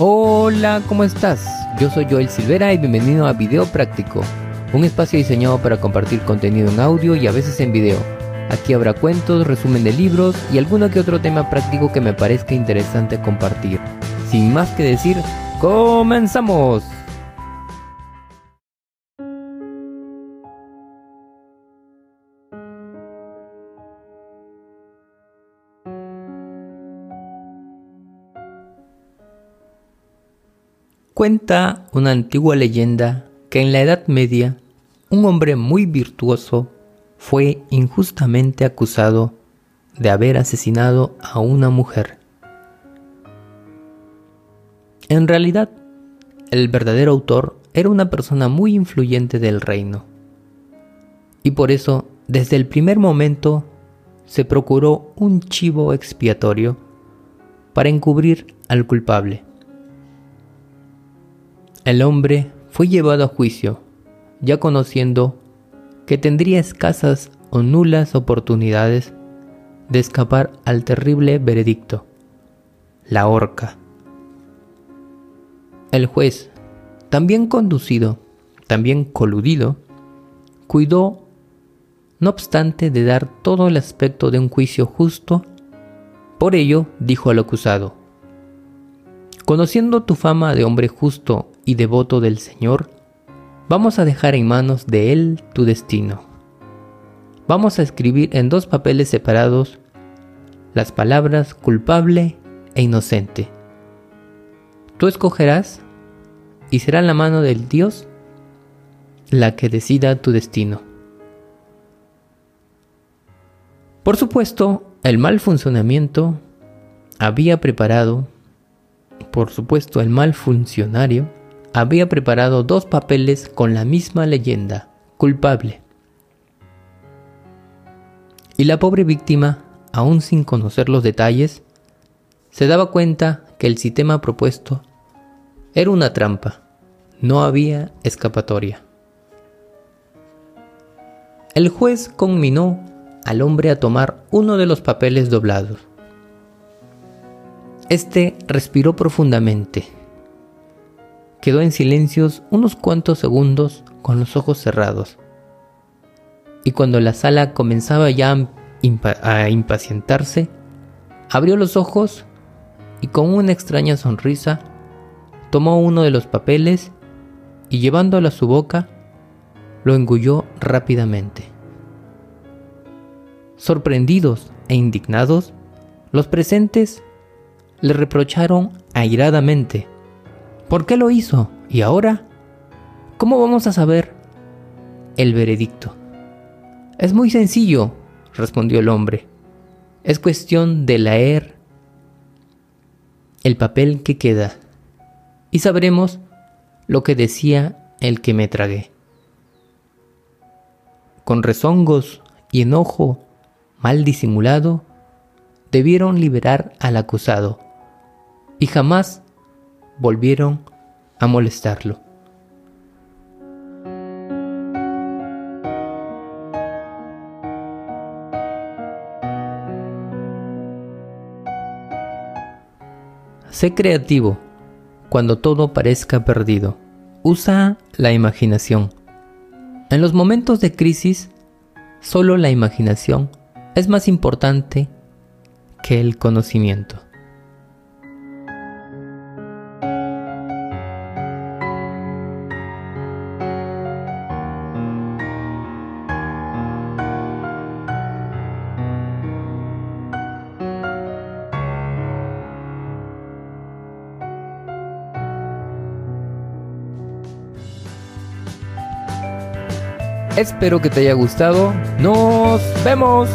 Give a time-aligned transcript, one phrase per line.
[0.00, 1.46] Hola, ¿cómo estás?
[1.78, 4.22] Yo soy Joel Silvera y bienvenido a Video Práctico,
[4.72, 7.98] un espacio diseñado para compartir contenido en audio y a veces en video.
[8.50, 12.54] Aquí habrá cuentos, resumen de libros y alguno que otro tema práctico que me parezca
[12.54, 13.78] interesante compartir.
[14.28, 15.16] Sin más que decir,
[15.60, 16.82] ¡comenzamos!
[31.24, 34.58] Cuenta una antigua leyenda que en la Edad Media
[35.08, 36.68] un hombre muy virtuoso
[37.16, 39.32] fue injustamente acusado
[39.98, 42.18] de haber asesinado a una mujer.
[45.08, 45.70] En realidad,
[46.50, 50.04] el verdadero autor era una persona muy influyente del reino.
[51.42, 53.64] Y por eso, desde el primer momento,
[54.26, 56.76] se procuró un chivo expiatorio
[57.72, 59.42] para encubrir al culpable.
[61.84, 63.78] El hombre fue llevado a juicio,
[64.40, 65.38] ya conociendo
[66.06, 69.12] que tendría escasas o nulas oportunidades
[69.90, 72.06] de escapar al terrible veredicto,
[73.06, 73.76] la horca.
[75.92, 76.50] El juez,
[77.10, 78.18] también conducido,
[78.66, 79.76] también coludido,
[80.66, 81.28] cuidó,
[82.18, 85.44] no obstante, de dar todo el aspecto de un juicio justo,
[86.38, 87.94] por ello dijo al acusado,
[89.44, 92.90] Conociendo tu fama de hombre justo y devoto del Señor,
[93.68, 96.22] vamos a dejar en manos de Él tu destino.
[97.46, 99.78] Vamos a escribir en dos papeles separados
[100.72, 102.36] las palabras culpable
[102.74, 103.48] e inocente.
[104.98, 105.80] Tú escogerás
[106.70, 108.06] y será la mano del Dios
[109.30, 110.82] la que decida tu destino.
[114.02, 116.38] Por supuesto, el mal funcionamiento
[117.18, 118.28] había preparado,
[119.30, 121.28] por supuesto, el mal funcionario
[121.74, 125.82] había preparado dos papeles con la misma leyenda, culpable.
[128.56, 131.64] Y la pobre víctima, aún sin conocer los detalles,
[132.50, 134.82] se daba cuenta que el sistema propuesto
[135.74, 136.62] era una trampa,
[137.20, 138.84] no había escapatoria.
[141.56, 142.84] El juez conminó
[143.24, 145.80] al hombre a tomar uno de los papeles doblados.
[147.88, 150.03] Este respiró profundamente
[151.44, 155.18] quedó en silencios unos cuantos segundos con los ojos cerrados.
[156.64, 158.48] Y cuando la sala comenzaba ya
[159.22, 160.48] a impacientarse,
[161.30, 162.24] abrió los ojos
[163.02, 164.60] y con una extraña sonrisa
[165.50, 166.92] tomó uno de los papeles
[167.68, 168.88] y llevándolo a su boca,
[169.84, 171.44] lo engulló rápidamente.
[173.56, 175.52] Sorprendidos e indignados,
[176.10, 177.02] los presentes
[177.82, 179.88] le reprocharon airadamente
[180.74, 181.52] ¿Por qué lo hizo?
[181.68, 182.26] ¿Y ahora?
[183.16, 184.12] ¿Cómo vamos a saber
[185.16, 185.94] el veredicto?
[186.98, 187.94] Es muy sencillo,
[188.34, 189.28] respondió el hombre.
[190.02, 191.54] Es cuestión de leer
[193.44, 194.56] el papel que queda
[195.52, 196.18] y sabremos
[196.88, 198.90] lo que decía el que me tragué.
[201.22, 202.20] Con rezongos
[202.50, 203.20] y enojo
[203.78, 204.82] mal disimulado,
[205.70, 207.60] debieron liberar al acusado
[208.58, 209.22] y jamás
[209.98, 210.60] volvieron
[211.18, 212.00] a molestarlo.
[223.50, 224.36] Sé creativo
[225.08, 226.76] cuando todo parezca perdido.
[227.22, 228.92] Usa la imaginación.
[229.90, 231.30] En los momentos de crisis,
[232.00, 233.30] solo la imaginación
[233.76, 234.88] es más importante
[235.84, 236.96] que el conocimiento.
[260.36, 261.72] Espero que te haya gustado.
[262.00, 263.28] Nos vemos.